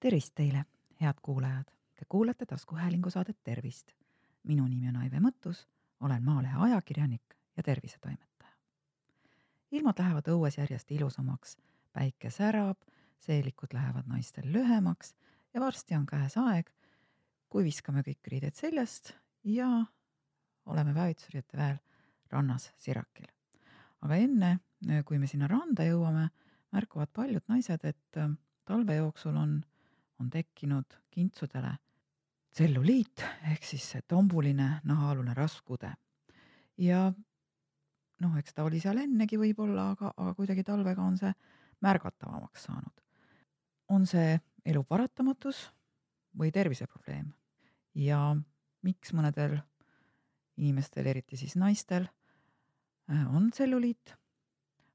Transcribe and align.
tervist 0.00 0.34
teile, 0.34 0.64
head 1.00 1.18
kuulajad! 1.22 1.64
Te 1.94 2.04
kuulate 2.08 2.46
taskuhäälingu 2.46 3.10
saadet 3.10 3.38
Tervist. 3.44 3.92
minu 4.42 4.66
nimi 4.66 4.88
on 4.88 4.96
Aive 4.96 5.18
Mõttus, 5.20 5.66
olen 6.00 6.22
Maalehe 6.22 6.56
ajakirjanik 6.56 7.34
ja 7.56 7.62
tervisetoimetaja. 7.62 8.52
ilmad 9.70 9.98
lähevad 9.98 10.28
õues 10.28 10.58
järjest 10.58 10.90
ilusamaks, 10.90 11.56
päike 11.92 12.30
särab, 12.30 12.78
seelikud 13.18 13.72
lähevad 13.72 14.06
naistel 14.06 14.52
lühemaks 14.52 15.14
ja 15.54 15.60
varsti 15.60 15.94
on 15.94 16.06
käes 16.06 16.36
aeg, 16.36 16.70
kui 17.48 17.64
viskame 17.64 18.00
kõik 18.00 18.30
riided 18.30 18.54
seljast 18.54 19.12
ja 19.44 19.84
oleme 20.66 20.94
väevitsurite 20.94 21.56
väel 21.56 21.76
rannas 22.30 22.70
sirakil. 22.78 23.26
aga 24.00 24.14
enne, 24.14 24.58
kui 25.04 25.18
me 25.18 25.26
sinna 25.26 25.46
randa 25.46 25.82
jõuame, 25.82 26.28
märkavad 26.72 27.08
paljud 27.12 27.42
naised, 27.48 27.84
et 27.84 28.38
talve 28.64 28.94
jooksul 28.94 29.36
on 29.36 29.64
on 30.20 30.30
tekkinud 30.30 30.98
kintsudele 31.10 31.76
tselluliit 32.52 33.22
ehk 33.52 33.64
siis 33.64 33.84
see 33.92 34.02
tombuline 34.08 34.80
nahaalune 34.88 35.34
raskude. 35.34 35.92
ja 36.78 37.12
noh, 38.20 38.36
eks 38.38 38.54
ta 38.54 38.64
oli 38.66 38.80
seal 38.82 38.98
ennegi 38.98 39.38
võib-olla, 39.38 39.90
aga, 39.94 40.12
aga 40.16 40.34
kuidagi 40.34 40.64
talvega 40.66 41.02
on 41.02 41.18
see 41.20 41.32
märgatavamaks 41.84 42.68
saanud. 42.68 43.02
on 43.88 44.06
see 44.06 44.38
elu 44.66 44.84
paratamatus 44.84 45.68
või 46.38 46.52
terviseprobleem 46.52 47.32
ja 47.94 48.36
miks 48.82 49.12
mõnedel 49.14 49.58
inimestel, 50.58 51.06
eriti 51.06 51.38
siis 51.38 51.54
naistel, 51.56 52.08
äh, 53.10 53.22
on 53.34 53.50
tselluliit, 53.50 54.16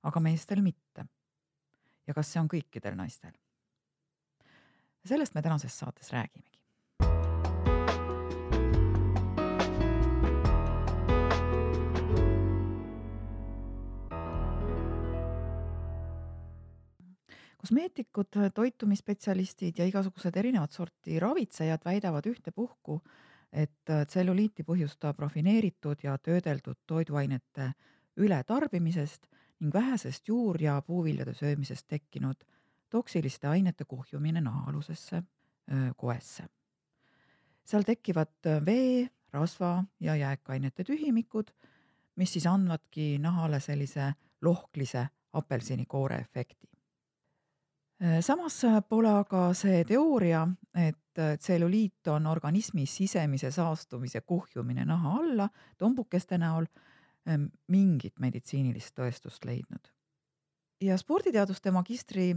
aga 0.03 0.19
meestel 0.19 0.61
mitte. 0.61 1.07
ja 2.07 2.13
kas 2.13 2.33
see 2.33 2.41
on 2.41 2.51
kõikidel 2.51 2.97
naistel? 2.99 3.31
Sellest 5.05 5.35
me 5.35 5.41
tänases 5.41 5.79
saates 5.79 6.11
räägimegi. 6.11 6.53
kosmeetikud, 17.63 18.27
toitumisspetsialistid 18.53 19.77
ja 19.79 19.85
igasugused 19.87 20.35
erinevat 20.35 20.71
sorti 20.75 21.19
ravitsejad 21.19 21.85
väidavad 21.85 22.25
ühtepuhku, 22.27 22.97
et 23.53 23.91
tselluliiti 24.07 24.65
põhjustab 24.67 25.19
rafineeritud 25.23 26.03
ja 26.03 26.17
töödeldud 26.17 26.81
toiduainete 26.88 27.69
ületarbimisest 28.17 29.29
ning 29.59 29.73
vähesest 29.73 30.27
juur- 30.27 30.61
ja 30.61 30.81
puuviljade 30.81 31.33
söömisest 31.33 31.88
tekkinud 31.88 32.43
toksiliste 32.94 33.47
ainete 33.49 33.86
kuhjumine 33.89 34.41
nahaalusesse 34.41 35.23
koesse. 35.97 36.45
seal 37.66 37.83
tekivad 37.88 38.50
vee, 38.66 39.09
rasva 39.33 39.83
ja 40.00 40.16
jääkainete 40.16 40.83
tühimikud, 40.83 41.50
mis 42.16 42.33
siis 42.33 42.45
andvadki 42.47 43.17
nahale 43.19 43.59
sellise 43.59 44.13
lohklise 44.41 45.08
apelsinikoore 45.33 46.16
efekti. 46.16 46.67
samas 48.22 48.61
pole 48.89 49.09
aga 49.09 49.53
see 49.53 49.83
teooria, 49.88 50.47
et 50.75 51.22
tselluliit 51.39 52.07
on 52.07 52.28
organismi 52.28 52.85
sisemise 52.85 53.52
saastumise 53.52 54.22
kuhjumine 54.22 54.85
naha 54.85 55.17
alla 55.19 55.50
tombukeste 55.78 56.38
näol 56.38 56.66
mingit 57.67 58.19
meditsiinilist 58.19 58.95
tõestust 59.00 59.45
leidnud. 59.45 59.88
ja 60.81 60.97
sporditeaduste 60.97 61.72
magistri 61.72 62.35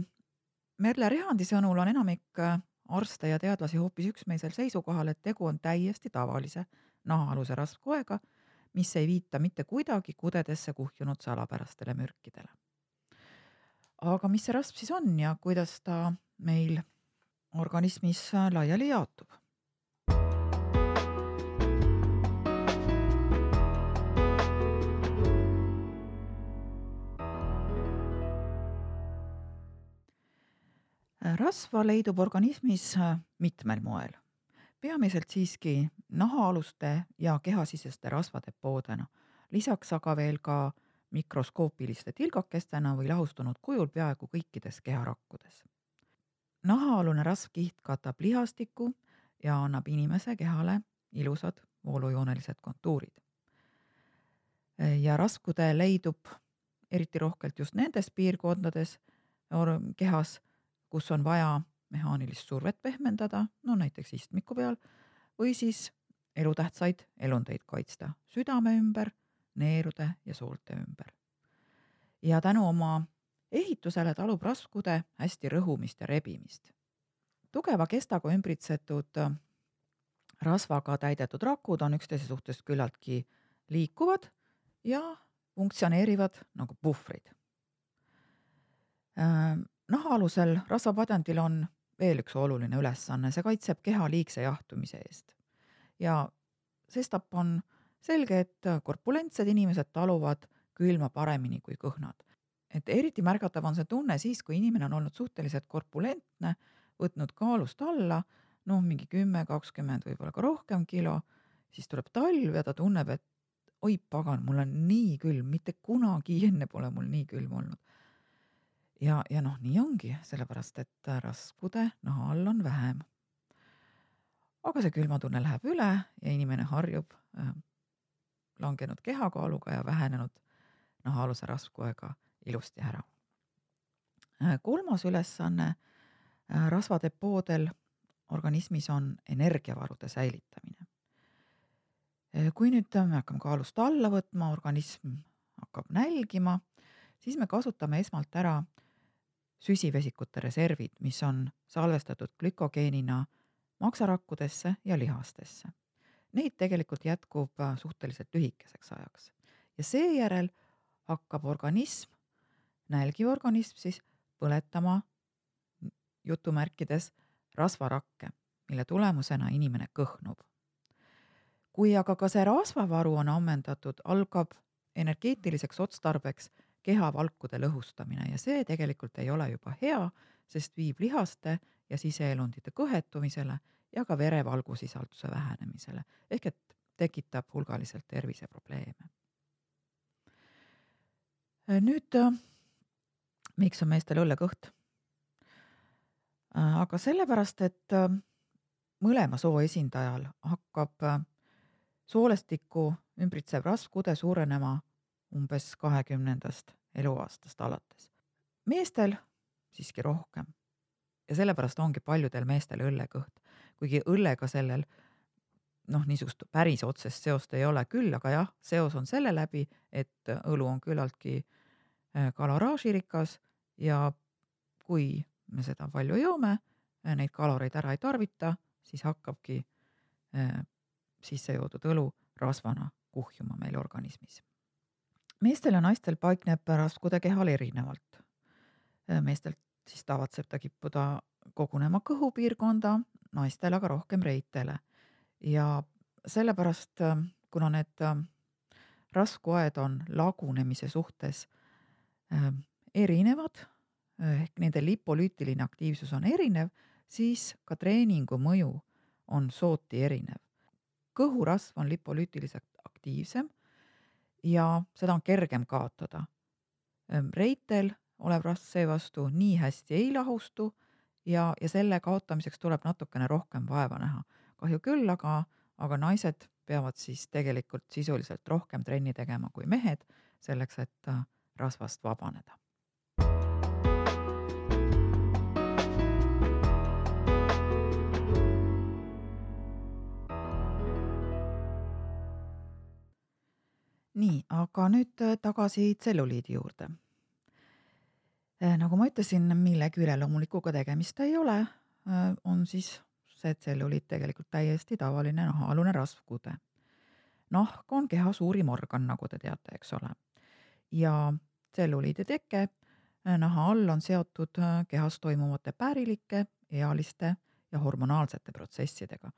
Merle 0.77 1.09
Rehandi 1.09 1.45
sõnul 1.45 1.79
on 1.81 1.89
enamik 1.89 2.39
äh, 2.39 2.59
arste 2.89 3.31
ja 3.31 3.39
teadlasi 3.41 3.79
hoopis 3.81 4.11
üksmeelsel 4.11 4.53
seisukohal, 4.53 5.07
et 5.11 5.21
tegu 5.25 5.47
on 5.49 5.59
täiesti 5.59 6.09
tavalise 6.13 6.65
nahaaluse 7.07 7.55
rasvkoega, 7.55 8.19
mis 8.77 8.95
ei 8.95 9.07
viita 9.07 9.39
mitte 9.39 9.63
kuidagi 9.63 10.13
kudedesse 10.13 10.73
kuhjunud 10.73 11.21
salapärastele 11.21 11.93
mürkidele. 11.97 12.49
aga 13.97 14.27
mis 14.29 14.43
see 14.45 14.53
rasv 14.53 14.77
siis 14.77 14.91
on 14.91 15.19
ja 15.19 15.35
kuidas 15.41 15.79
ta 15.81 16.13
meil 16.37 16.77
organismis 17.57 18.31
laiali 18.53 18.87
jaotub? 18.87 19.31
Rasva 31.35 31.87
leidub 31.87 32.19
organismis 32.19 32.97
äh, 32.97 33.19
mitmel 33.39 33.79
moel, 33.83 34.11
peamiselt 34.81 35.29
siiski 35.29 35.89
nahaaluste 36.09 37.03
ja 37.17 37.39
kehasiseste 37.43 38.09
rasvadepoodena, 38.09 39.05
lisaks 39.51 39.93
aga 39.93 40.15
veel 40.15 40.37
ka 40.41 40.71
mikroskoopiliste 41.11 42.11
tilgakestena 42.11 42.95
või 42.95 43.07
lahustunud 43.09 43.59
kujul 43.61 43.87
peaaegu 43.87 44.29
kõikides 44.33 44.81
keharakkudes. 44.83 45.63
nahaalune 46.63 47.23
rasvkiht 47.23 47.75
katab 47.81 48.19
lihastikku 48.19 48.91
ja 49.43 49.63
annab 49.63 49.87
inimese 49.87 50.35
kehale 50.35 50.81
ilusad 51.11 51.61
voolujoonelised 51.85 52.55
kontuurid. 52.61 53.13
ja 55.01 55.17
raskude 55.17 55.77
leidub 55.77 56.27
eriti 56.91 57.19
rohkelt 57.19 57.59
just 57.59 57.73
nendes 57.73 58.11
piirkondades 58.11 58.99
kehas, 59.97 60.41
kus 60.89 61.11
on 61.11 61.23
vaja 61.23 61.61
mehaanilist 61.89 62.47
survet 62.47 62.81
pehmendada, 62.81 63.45
no 63.63 63.75
näiteks 63.75 64.13
istmiku 64.13 64.55
peal, 64.55 64.75
või 65.39 65.53
siis 65.55 65.91
elutähtsaid 66.35 67.05
elundeid 67.19 67.63
kaitsta 67.65 68.11
südame 68.27 68.75
ümber, 68.77 69.11
neerude 69.55 70.09
ja 70.25 70.33
soolte 70.35 70.73
ümber. 70.73 71.13
ja 72.21 72.41
tänu 72.41 72.67
oma 72.67 73.01
ehitusele 73.51 74.13
talub 74.13 74.41
rasvkude 74.41 75.03
hästi 75.19 75.49
rõhumist 75.49 76.01
ja 76.01 76.07
rebimist. 76.07 76.71
tugeva 77.51 77.87
kestaga 77.87 78.33
ümbritsetud 78.33 79.21
rasvaga 80.41 80.97
täidetud 80.97 81.43
rakud 81.43 81.81
on 81.81 81.93
üksteise 81.93 82.25
suhtes 82.25 82.63
küllaltki 82.63 83.25
liikuvad 83.69 84.29
ja 84.83 85.17
funktsioneerivad 85.55 86.35
nagu 86.55 86.75
puhvrid 86.81 87.33
nahaalusel 89.91 90.57
rasvapadjandil 90.67 91.39
on 91.39 91.65
veel 91.99 92.21
üks 92.21 92.35
oluline 92.37 92.77
ülesanne, 92.77 93.31
see 93.31 93.43
kaitseb 93.45 93.81
keha 93.83 94.09
liigse 94.11 94.43
jahtumise 94.43 95.01
eest. 95.05 95.33
ja 95.99 96.27
sestap 96.89 97.33
on 97.33 97.59
selge, 97.99 98.39
et 98.39 98.69
korpulentsed 98.83 99.47
inimesed 99.47 99.89
taluvad 99.93 100.45
külma 100.77 101.09
paremini 101.09 101.61
kui 101.61 101.75
kõhnad. 101.75 102.15
et 102.73 102.89
eriti 102.89 103.21
märgatav 103.21 103.65
on 103.65 103.75
see 103.75 103.85
tunne 103.85 104.17
siis, 104.17 104.43
kui 104.43 104.57
inimene 104.57 104.85
on 104.85 104.93
olnud 104.93 105.15
suhteliselt 105.15 105.65
korpulentne, 105.67 106.55
võtnud 106.99 107.33
kaalust 107.33 107.81
alla, 107.81 108.21
noh, 108.65 108.81
mingi 108.81 109.07
kümme, 109.07 109.45
kakskümmend, 109.45 110.03
võib-olla 110.05 110.31
ka 110.31 110.41
rohkem 110.41 110.85
kilo, 110.85 111.21
siis 111.71 111.87
tuleb 111.87 112.09
talv 112.13 112.55
ja 112.55 112.63
ta 112.63 112.73
tunneb, 112.73 113.09
et 113.09 113.23
oi 113.81 113.97
pagan, 114.09 114.43
mul 114.43 114.59
on 114.59 114.73
nii 114.87 115.17
külm, 115.21 115.47
mitte 115.49 115.77
kunagi 115.81 116.41
enne 116.45 116.67
pole 116.67 116.89
mul 116.91 117.05
nii 117.07 117.25
külm 117.25 117.53
olnud 117.53 117.79
ja, 119.01 119.23
ja 119.29 119.41
noh, 119.41 119.57
nii 119.61 119.79
ongi, 119.79 120.15
sellepärast 120.23 120.79
et 120.79 121.11
raskude 121.23 121.89
naha 122.01 122.31
all 122.31 122.47
on 122.47 122.63
vähem. 122.63 122.99
aga 124.63 124.81
see 124.83 124.91
külmatunne 124.91 125.39
läheb 125.43 125.63
üle 125.65 125.89
ja 126.21 126.31
inimene 126.31 126.63
harjub 126.67 127.13
äh, 127.39 127.53
langenud 128.59 129.01
kehakaaluga 129.03 129.71
ja 129.71 129.85
vähenenud 129.85 130.31
nahaaluse 131.05 131.45
rasvkoega 131.45 132.13
ilusti 132.45 132.81
ära 132.81 133.01
äh,. 134.41 134.59
kolmas 134.61 135.05
ülesanne 135.05 135.67
äh, 135.67 136.69
rasvadepoodel 136.69 137.69
organismis 138.29 138.89
on 138.89 139.15
energiavarude 139.29 140.09
säilitamine. 140.09 140.87
Äh, 142.35 142.51
kui 142.53 142.71
nüüd 142.71 142.91
me 143.05 143.21
hakkame 143.21 143.39
kaalust 143.39 143.79
alla 143.79 144.09
võtma, 144.11 144.51
organism 144.51 145.21
hakkab 145.61 145.85
nälgima, 145.89 146.59
siis 147.19 147.37
me 147.37 147.47
kasutame 147.47 147.99
esmalt 147.99 148.35
ära 148.35 148.63
süsivesikute 149.59 150.39
reservid, 150.39 150.91
mis 150.99 151.23
on 151.23 151.47
salvestatud 151.67 152.29
glükogeenina 152.39 153.25
maksarakkudesse 153.79 154.75
ja 154.85 154.99
lihastesse. 154.99 155.69
Neid 156.33 156.53
tegelikult 156.57 157.05
jätkub 157.05 157.59
äh, 157.59 157.77
suhteliselt 157.77 158.29
lühikeseks 158.33 158.91
ajaks 158.91 159.31
ja 159.77 159.83
seejärel 159.83 160.49
hakkab 161.07 161.45
organism, 161.45 162.11
nälgiv 162.89 163.27
organism 163.27 163.77
siis 163.77 164.01
põletama 164.39 165.01
jutumärkides 166.23 167.11
rasvarakke, 167.55 168.29
mille 168.69 168.85
tulemusena 168.85 169.49
inimene 169.49 169.87
kõhnub. 169.99 170.43
kui 171.71 171.91
aga 171.97 172.15
ka 172.15 172.27
see 172.27 172.43
rasvavaru 172.45 173.15
on 173.21 173.29
ammendatud, 173.29 173.99
algab 174.03 174.55
energeetiliseks 174.95 175.79
otstarbeks 175.79 176.49
kehavalkude 176.87 177.59
lõhustamine 177.59 178.29
ja 178.31 178.37
see 178.39 178.63
tegelikult 178.67 179.19
ei 179.19 179.29
ole 179.31 179.49
juba 179.51 179.73
hea, 179.81 179.99
sest 180.47 180.77
viib 180.79 181.01
lihaste 181.03 181.57
ja 181.89 181.97
siseelundite 181.99 182.71
kõhetumisele 182.71 183.57
ja 183.95 184.05
ka 184.05 184.17
verevalgusisalduse 184.17 185.27
vähenemisele 185.31 186.03
ehk 186.31 186.45
et 186.51 186.77
tekitab 186.97 187.45
hulgaliselt 187.53 188.07
terviseprobleeme. 188.07 189.09
nüüd, 191.67 192.15
miks 193.57 193.83
on 193.83 193.91
meestel 193.91 194.23
õllekõht? 194.23 194.71
aga 196.55 196.97
sellepärast, 196.97 197.61
et 197.61 197.97
mõlema 199.03 199.37
soo 199.37 199.59
esindajal 199.61 200.23
hakkab 200.41 201.03
soolestikku 202.07 202.93
ümbritsev 203.21 203.65
rasvkude 203.65 204.15
suurenema 204.15 204.77
umbes 205.35 205.75
kahekümnendast 205.75 206.71
eluaastast 206.95 207.61
alates. 207.61 208.11
meestel 208.65 209.15
siiski 209.71 210.01
rohkem. 210.01 210.45
ja 211.29 211.35
sellepärast 211.35 211.79
ongi 211.79 211.99
paljudel 211.99 212.45
meestel 212.45 212.79
õllekõht, 212.79 213.41
kuigi 213.79 214.01
õllega 214.05 214.47
sellel 214.47 214.83
noh, 215.87 216.05
niisugust 216.07 216.43
päris 216.51 216.83
otsest 216.83 217.23
seost 217.23 217.53
ei 217.53 217.65
ole 217.65 217.85
küll, 217.85 218.13
aga 218.13 218.29
jah, 218.29 218.53
seos 218.61 218.95
on 218.95 219.05
selle 219.07 219.35
läbi, 219.35 219.67
et 219.91 220.31
õlu 220.43 220.67
on 220.67 220.81
küllaltki 220.81 221.41
kaloraažirikas 222.35 223.39
ja 223.77 224.11
kui 224.83 225.25
me 225.51 225.63
seda 225.63 225.87
palju 225.91 226.17
joome, 226.19 226.57
neid 227.15 227.31
kaloreid 227.31 227.75
ära 227.75 227.93
ei 227.95 228.01
tarvita, 228.01 228.55
siis 228.83 229.03
hakkabki 229.03 229.61
sisse 231.23 231.55
joodud 231.55 231.85
õlu 231.91 232.07
rasvana 232.39 232.89
kuhjuma 233.11 233.57
meil 233.59 233.77
organismis. 233.79 234.41
Meestel 235.41 235.73
ja 235.73 235.81
naistel 235.81 236.15
paikneb 236.15 236.67
rasvkude 236.67 237.19
kehal 237.19 237.47
erinevalt. 237.47 238.21
meestel 239.21 239.53
siis 239.87 240.05
tavatseb 240.05 240.47
ta 240.49 240.59
kippuda 240.59 241.21
kogunema 241.53 242.01
kõhupiirkonda, 242.09 242.99
naistel 243.31 243.73
aga 243.73 243.87
rohkem 243.87 244.21
reitele. 244.21 244.79
ja 245.41 245.83
sellepärast, 246.27 246.99
kuna 247.51 247.69
need 247.69 248.03
rasvkoed 249.13 249.77
on 249.77 250.03
lagunemise 250.09 250.89
suhtes 250.89 251.47
erinevad, 252.95 253.61
ehk 254.19 254.59
nende 254.59 254.85
lipolüütiline 254.85 255.63
aktiivsus 255.63 256.13
on 256.13 256.25
erinev, 256.25 256.69
siis 257.07 257.55
ka 257.65 257.75
treeningu 257.75 258.37
mõju 258.37 258.73
on 259.27 259.51
sooti 259.51 260.03
erinev. 260.03 260.41
kõhurasv 261.13 261.71
on 261.75 261.89
lipolüütiliselt 261.89 262.65
aktiivsem 262.85 263.49
ja 264.43 264.81
seda 264.95 265.13
on 265.13 265.21
kergem 265.21 265.65
kaotada. 265.65 266.23
reitel 267.33 267.91
olev 268.19 268.41
rasv 268.43 268.63
seevastu 268.63 269.29
nii 269.29 269.55
hästi 269.57 269.95
ei 269.95 270.13
lahustu 270.13 270.75
ja, 271.25 271.53
ja 271.61 271.69
selle 271.69 271.99
kaotamiseks 271.99 272.59
tuleb 272.59 272.83
natukene 272.83 273.27
rohkem 273.27 273.67
vaeva 273.69 273.99
näha. 273.99 274.23
kahju 274.57 274.79
küll, 274.79 275.09
aga, 275.09 275.43
aga 275.77 275.97
naised 275.97 276.49
peavad 276.65 276.95
siis 276.95 277.27
tegelikult 277.27 277.83
sisuliselt 277.91 278.47
rohkem 278.47 278.83
trenni 278.83 279.13
tegema 279.13 279.49
kui 279.53 279.65
mehed, 279.65 280.03
selleks 280.39 280.79
et 280.79 281.13
rasvast 281.55 282.03
vabaneda 282.03 282.57
nii, 294.17 294.43
aga 294.49 294.87
nüüd 294.91 295.23
äh, 295.25 295.35
tagasi 295.41 295.91
tselluliidi 295.95 296.55
juurde. 296.57 296.89
Äh, 298.63 298.77
nagu 298.81 298.97
ma 298.97 299.09
ütlesin, 299.09 299.49
millegi 299.57 300.01
üleloomulikuga 300.03 300.73
tegemist 300.73 301.19
ei 301.25 301.37
ole, 301.37 301.59
äh, 301.61 302.31
on 302.43 302.65
siis 302.67 302.95
see 303.37 303.53
tselluliit 303.53 304.07
tegelikult 304.09 304.49
täiesti 304.51 304.97
tavaline 304.97 305.45
nahaalune 305.45 305.91
rasvkude. 305.93 306.57
nahk 307.49 307.91
on 307.91 308.07
keha 308.07 308.33
suurim 308.33 308.69
organ, 308.69 309.05
nagu 309.07 309.27
te 309.27 309.37
teate, 309.39 309.75
eks 309.75 309.93
ole. 309.93 310.09
ja 310.91 311.33
tselluliidi 311.71 312.25
teke 312.25 312.67
naha 313.37 313.71
all 313.71 313.89
on 313.89 314.01
seotud 314.01 314.59
kehas 314.87 315.19
toimuvate 315.19 315.71
pärilike, 315.71 316.45
ealiste 316.71 317.35
ja 317.71 317.79
hormonaalsete 317.79 318.51
protsessidega 318.51 319.31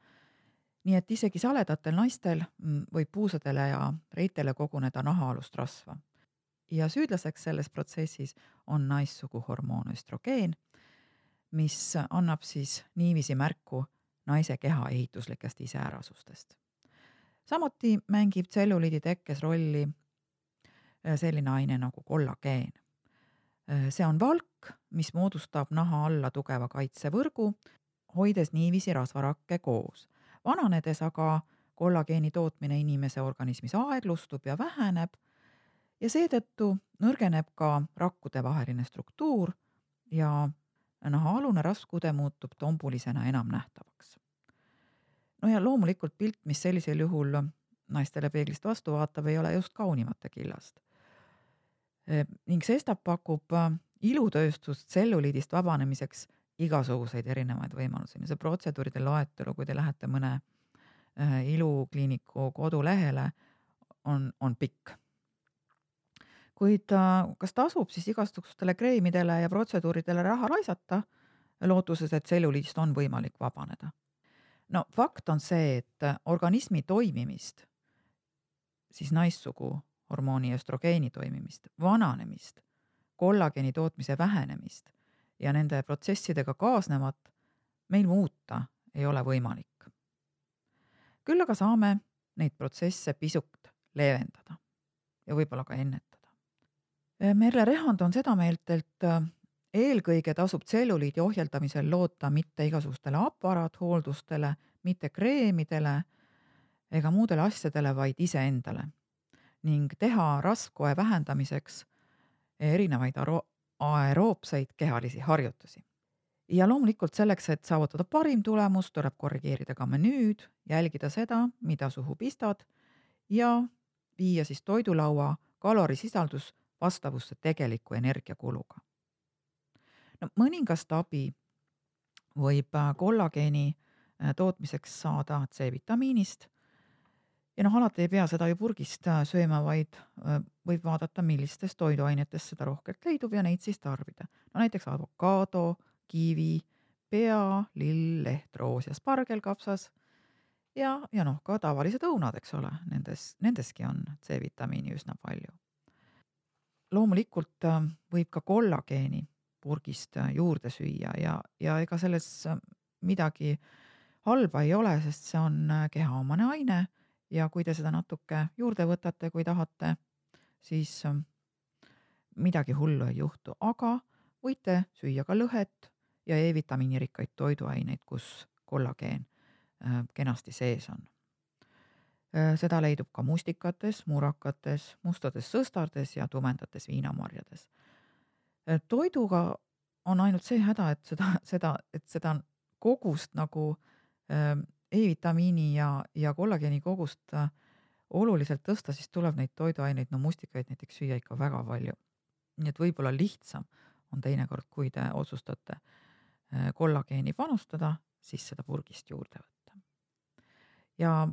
nii 0.89 0.97
et 0.97 1.11
isegi 1.11 1.39
saledatel 1.39 1.93
naistel 1.95 2.41
mm, 2.41 2.87
võib 2.93 3.09
puusadele 3.13 3.67
ja 3.69 3.81
reitele 4.17 4.53
koguneda 4.57 5.03
nahaalust 5.05 5.55
rasva. 5.55 5.97
ja 6.71 6.87
süüdlaseks 6.89 7.43
selles 7.43 7.69
protsessis 7.69 8.35
on 8.67 8.87
naissugu 8.87 9.43
hormoon 9.47 9.91
östrogeen, 9.91 10.53
mis 11.51 11.93
annab 12.09 12.41
siis 12.41 12.83
niiviisi 12.95 13.35
märku 13.35 13.85
naise 14.25 14.57
keha 14.57 14.89
ehituslikest 14.89 15.61
iseärasustest. 15.61 16.53
samuti 17.45 17.97
mängib 18.07 18.49
tselluliidi 18.49 18.99
tekkes 18.99 19.43
rolli 19.43 19.87
äh, 19.87 21.15
selline 21.15 21.49
aine 21.49 21.77
nagu 21.77 22.01
kollageen. 22.01 22.73
Äh, 23.71 23.89
see 23.89 24.05
on 24.05 24.19
valk, 24.19 24.73
mis 24.89 25.13
moodustab 25.13 25.69
naha 25.71 26.05
alla 26.05 26.31
tugeva 26.31 26.67
kaitsevõrgu, 26.67 27.53
hoides 28.15 28.53
niiviisi 28.53 28.93
rasvarakke 28.93 29.59
koos 29.59 30.09
vananedes 30.49 31.01
aga 31.05 31.39
kollageeni 31.79 32.31
tootmine 32.31 32.79
inimese 32.79 33.21
organismis 33.21 33.75
aeglustub 33.75 34.45
ja 34.45 34.57
väheneb 34.57 35.13
ja 36.01 36.09
seetõttu 36.09 36.73
nõrgeneb 37.03 37.51
ka 37.55 37.81
rakkudevaheline 37.97 38.83
struktuur 38.87 39.53
ja 40.11 40.49
nahaalune 41.09 41.61
rasvkude 41.61 42.11
muutub 42.13 42.57
tombulisena 42.57 43.25
enam 43.29 43.47
nähtavaks. 43.47 44.19
no 45.41 45.49
ja 45.49 45.63
loomulikult 45.63 46.17
pilt, 46.17 46.39
mis 46.45 46.61
sellisel 46.61 46.99
juhul 46.99 47.37
naistele 47.87 48.29
peeglist 48.29 48.65
vastu 48.65 48.91
vaatab, 48.91 49.27
ei 49.27 49.37
ole 49.37 49.53
just 49.53 49.73
kaunimate 49.73 50.29
killast. 50.29 50.79
ning 52.47 52.63
sestap 52.63 53.03
pakub 53.03 53.55
ilutööstust 54.01 54.87
tselluliidist 54.87 55.51
vabanemiseks 55.51 56.27
igasuguseid 56.59 57.27
erinevaid 57.27 57.73
võimalusi, 57.75 58.19
see 58.27 58.39
protseduuride 58.39 59.01
loetelu, 59.03 59.53
kui 59.55 59.67
te 59.67 59.75
lähete 59.75 60.07
mõne 60.11 60.33
äh, 60.35 61.37
ilukliiniku 61.53 62.51
kodulehele, 62.55 63.29
on, 64.09 64.31
on 64.39 64.55
pikk. 64.55 64.95
kuid 66.59 66.91
kas 67.39 67.53
tasub 67.55 67.89
siis 67.89 68.07
igasugustele 68.11 68.73
kreemidele 68.75 69.41
ja 69.41 69.49
protseduuridele 69.49 70.23
raha 70.23 70.47
raisata, 70.47 71.01
lootuses, 71.61 72.13
et 72.13 72.23
tselluliidist 72.23 72.77
on 72.77 72.95
võimalik 72.95 73.39
vabaneda? 73.39 73.91
no 74.69 74.85
fakt 74.91 75.29
on 75.29 75.39
see, 75.39 75.77
et 75.77 76.07
organismi 76.25 76.81
toimimist, 76.81 77.65
siis 78.91 79.11
naissugu 79.11 79.79
hormooni 80.09 80.53
östrogeeni 80.53 81.09
toimimist, 81.09 81.67
vananemist, 81.79 82.59
kollageeni 83.15 83.71
tootmise 83.71 84.17
vähenemist 84.17 84.89
ja 85.39 85.53
nende 85.53 85.83
protsessidega 85.83 86.53
kaasnevat 86.53 87.17
meil 87.89 88.07
muuta 88.07 88.61
ei 88.95 89.05
ole 89.05 89.21
võimalik. 89.23 89.65
küll 91.25 91.41
aga 91.41 91.53
saame 91.53 91.97
neid 92.35 92.55
protsesse 92.57 93.13
pisut 93.13 93.69
leevendada 93.95 94.57
ja 95.27 95.35
võib-olla 95.35 95.63
ka 95.63 95.75
ennetada. 95.75 96.31
Merle 97.33 97.65
Rehand 97.65 98.01
on 98.01 98.13
seda 98.13 98.33
meelt, 98.35 98.69
et 98.69 99.03
äh, 99.05 99.21
eelkõige 99.73 100.33
tasub 100.33 100.63
tselluliidi 100.63 101.21
ohjeldamisel 101.21 101.89
loota 101.91 102.29
mitte 102.29 102.65
igasugustele 102.65 103.17
aparaathooldustele, 103.17 104.53
mitte 104.83 105.09
kreemidele 105.09 106.01
ega 106.91 107.11
muudele 107.11 107.41
asjadele, 107.41 107.93
vaid 107.95 108.17
iseendale 108.17 108.87
ning 109.67 109.91
teha 109.99 110.41
rasvkoe 110.41 110.95
vähendamiseks 110.95 111.83
erinevaid 112.59 113.17
aeroobseid 113.79 114.67
kehalisi 114.77 115.19
harjutusi. 115.19 115.85
ja 116.51 116.69
loomulikult 116.69 117.13
selleks, 117.13 117.49
et 117.49 117.65
saavutada 117.65 118.03
parim 118.03 118.43
tulemus, 118.43 118.91
tuleb 118.91 119.13
korrigeerida 119.17 119.75
ka 119.75 119.85
menüüd, 119.85 120.39
jälgida 120.69 121.09
seda, 121.09 121.49
mida 121.61 121.89
suhu 121.89 122.15
pistad 122.15 122.65
ja 123.29 123.63
viia 124.19 124.45
siis 124.45 124.61
toidulaua 124.61 125.35
kalorisisaldus 125.59 126.55
vastavusse 126.81 127.35
tegeliku 127.35 127.93
energiakuluga. 127.93 128.75
no 130.21 130.27
mõningast 130.39 130.91
abi 130.91 131.33
võib 132.37 132.75
kollageeni 132.97 133.67
äh, 133.69 134.35
tootmiseks 134.35 135.01
saada 135.01 135.47
C-vitamiinist 135.51 136.47
ja 137.59 137.63
noh, 137.63 137.75
alati 137.75 138.05
ei 138.05 138.07
pea 138.07 138.23
seda 138.27 138.47
ju 138.47 138.55
purgist 138.55 139.07
äh, 139.11 139.19
sööma, 139.27 139.59
vaid 139.65 139.97
äh, 140.23 140.39
võib 140.67 140.83
vaadata, 140.87 141.23
millistest 141.25 141.75
toiduainetest 141.79 142.53
seda 142.53 142.69
rohkelt 142.69 143.03
leidub 143.05 143.33
ja 143.35 143.43
neid 143.43 143.59
siis 143.59 143.81
tarbida. 143.83 144.29
no 144.53 144.63
näiteks 144.63 144.87
avokaado, 144.87 145.75
kiivi, 146.07 146.61
pea, 147.11 147.63
lill, 147.75 148.21
leht, 148.23 148.55
roos 148.55 148.87
ja 148.87 148.95
spargelkapsas. 148.95 149.89
ja, 150.75 151.01
ja 151.11 151.25
noh, 151.27 151.41
ka 151.43 151.59
tavalised 151.59 152.03
õunad, 152.07 152.37
eks 152.39 152.53
ole, 152.55 152.71
nendes, 152.91 153.33
nendeski 153.43 153.83
on 153.83 154.05
C-vitamiini 154.23 154.95
üsna 154.95 155.17
palju. 155.21 155.51
loomulikult 156.95 157.67
äh, 157.67 157.81
võib 158.13 158.29
ka 158.29 158.41
kollageeni 158.41 159.25
purgist 159.59 160.15
juurde 160.31 160.71
süüa 160.71 161.11
ja, 161.19 161.35
ja 161.59 161.75
ega 161.83 161.97
selles 161.99 162.47
midagi 163.01 163.57
halba 164.23 164.61
ei 164.63 164.71
ole, 164.73 164.95
sest 165.03 165.27
see 165.27 165.39
on 165.41 165.67
kehaomane 165.91 166.47
aine 166.53 166.79
ja 167.29 167.49
kui 167.49 167.63
te 167.63 167.73
seda 167.73 167.91
natuke 167.91 168.47
juurde 168.57 168.85
võtate, 168.89 169.29
kui 169.31 169.43
tahate, 169.43 169.95
siis 170.61 171.03
midagi 172.35 172.73
hullu 172.73 173.05
ei 173.09 173.17
juhtu, 173.17 173.55
aga 173.59 173.99
võite 174.43 174.83
süüa 174.93 175.23
ka 175.27 175.35
lõhet 175.37 175.91
ja 176.25 176.37
E-vitamiinirikkaid 176.37 177.35
toiduaineid, 177.35 178.01
kus 178.05 178.47
kollageen 178.65 179.25
kenasti 180.13 180.51
sees 180.51 180.89
on. 180.89 181.07
seda 182.61 182.81
leidub 182.81 183.07
ka 183.11 183.23
mustikates, 183.25 184.03
murakates, 184.07 184.97
mustades 185.03 185.47
sõstardes 185.51 186.15
ja 186.17 186.27
tumedates 186.27 186.87
viinamarjades. 186.87 187.69
toiduga 188.87 189.55
on 190.05 190.19
ainult 190.19 190.43
see 190.43 190.59
häda, 190.59 190.91
et 190.91 191.05
seda, 191.05 191.33
seda, 191.43 191.75
et 191.93 192.05
seda 192.07 192.35
kogust 192.79 193.33
nagu 193.33 193.77
E-vitamiini 194.91 195.75
ja, 195.75 196.03
ja 196.15 196.33
kollageeni 196.33 196.81
kogust 196.81 197.35
oluliselt 198.09 198.63
tõsta, 198.65 198.93
siis 198.93 199.09
tuleb 199.09 199.37
neid 199.37 199.51
toiduaineid, 199.55 200.09
no 200.11 200.17
mustikaid 200.21 200.69
näiteks 200.69 201.01
süüa 201.01 201.19
ikka 201.19 201.37
väga 201.37 201.63
palju. 201.63 201.93
nii 202.59 202.69
et 202.69 202.79
võib-olla 202.79 203.11
lihtsam 203.15 203.63
on 204.13 204.21
teinekord, 204.21 204.65
kui 204.69 204.89
te 204.91 205.03
otsustate 205.13 205.77
kollageeni 206.75 207.33
panustada, 207.33 207.93
siis 208.19 208.47
seda 208.49 208.63
purgist 208.63 209.09
juurde 209.09 209.39
võtta. 209.39 209.77
ja 210.97 211.27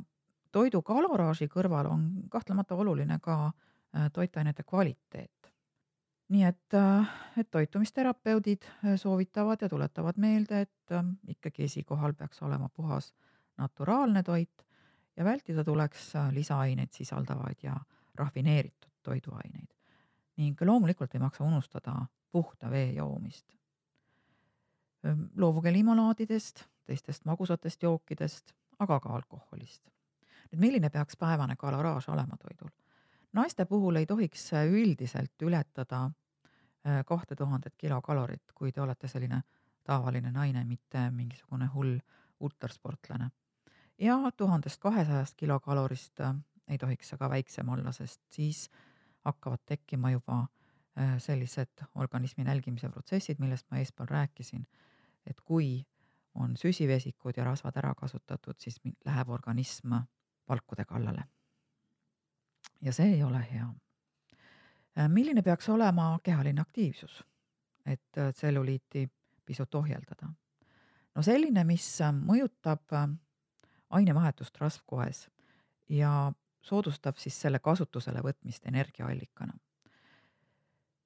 toidu 0.51 0.81
kaloraaži 0.81 1.47
kõrval 1.47 1.89
on 1.91 2.05
kahtlemata 2.29 2.75
oluline 2.75 3.19
ka 3.19 3.51
toitainete 4.13 4.63
kvaliteet. 4.63 5.51
nii 6.29 6.43
et, 6.43 6.77
et 7.37 7.49
toitumisterapeudid 7.51 8.65
soovitavad 8.95 9.61
ja 9.61 9.69
tuletavad 9.69 10.17
meelde, 10.17 10.61
et 10.61 10.95
ikkagi 11.27 11.63
esikohal 11.63 12.13
peaks 12.13 12.41
olema 12.41 12.69
puhas 12.69 13.13
naturaalne 13.57 14.23
toit 14.23 14.65
ja 15.17 15.25
vältida 15.25 15.63
tuleks 15.63 16.13
lisaaineid 16.31 16.91
sisaldavaid 16.91 17.63
ja 17.63 17.75
rafineeritud 18.15 18.91
toiduaineid. 19.03 19.67
ning 20.37 20.61
loomulikult 20.61 21.15
ei 21.15 21.19
maksa 21.19 21.43
unustada 21.43 22.05
puhta 22.31 22.69
vee 22.69 22.91
joomist. 22.91 23.55
loobuge 25.35 25.73
limonaadidest, 25.73 26.63
teistest 26.85 27.25
magusatest 27.25 27.83
jookidest, 27.83 28.51
aga 28.79 28.99
ka 28.99 29.09
alkoholist. 29.09 29.89
nüüd 30.51 30.59
milline 30.59 30.89
peaks 30.89 31.17
päevane 31.17 31.55
kaloraaž 31.55 32.09
olema 32.09 32.37
toidul? 32.37 32.69
naiste 33.33 33.65
puhul 33.65 33.95
ei 33.95 34.05
tohiks 34.05 34.51
üldiselt 34.53 35.41
ületada 35.41 36.11
kahte 37.05 37.35
tuhandet 37.35 37.75
kilokalorit, 37.77 38.51
kui 38.55 38.71
te 38.71 38.81
olete 38.81 39.07
selline 39.07 39.41
tavaline 39.83 40.31
naine, 40.31 40.63
mitte 40.63 41.09
mingisugune 41.11 41.67
hull 41.73 41.97
ultrasportlane. 42.39 43.29
Ja 43.97 44.17
tuhandest 44.37 44.79
kahesajast 44.81 45.35
kilokalorist 45.37 46.19
ei 46.67 46.77
tohiks 46.77 47.13
ka 47.19 47.29
väiksem 47.29 47.69
olla, 47.69 47.91
sest 47.91 48.21
siis 48.31 48.69
hakkavad 49.25 49.59
tekkima 49.65 50.11
juba 50.11 50.45
sellised 51.17 51.83
organismi 51.95 52.43
nälgimise 52.43 52.89
protsessid, 52.89 53.39
millest 53.39 53.67
ma 53.71 53.77
eespool 53.77 54.07
rääkisin. 54.09 54.67
et 55.25 55.41
kui 55.41 55.85
on 56.35 56.57
süsivesikud 56.57 57.33
ja 57.37 57.43
rasvad 57.43 57.77
ära 57.77 57.95
kasutatud, 57.95 58.55
siis 58.57 58.79
läheb 59.05 59.29
organism 59.29 59.93
palkude 60.45 60.85
kallale. 60.85 61.23
ja 62.81 62.93
see 62.93 63.13
ei 63.13 63.23
ole 63.23 63.47
hea. 63.51 63.73
milline 65.07 65.41
peaks 65.41 65.69
olema 65.69 66.19
kehaline 66.23 66.61
aktiivsus, 66.61 67.23
et 67.85 68.33
tselluliiti 68.33 69.09
pisut 69.45 69.75
ohjeldada? 69.75 70.29
no 71.15 71.21
selline, 71.21 71.63
mis 71.63 71.99
mõjutab 72.23 72.93
ainevahetust 73.89 74.57
rasvkoes 74.57 75.27
ja 75.89 76.31
soodustab 76.61 77.17
siis 77.17 77.41
selle 77.41 77.59
kasutusele 77.59 78.21
võtmist 78.23 78.65
energiaallikana. 78.67 79.53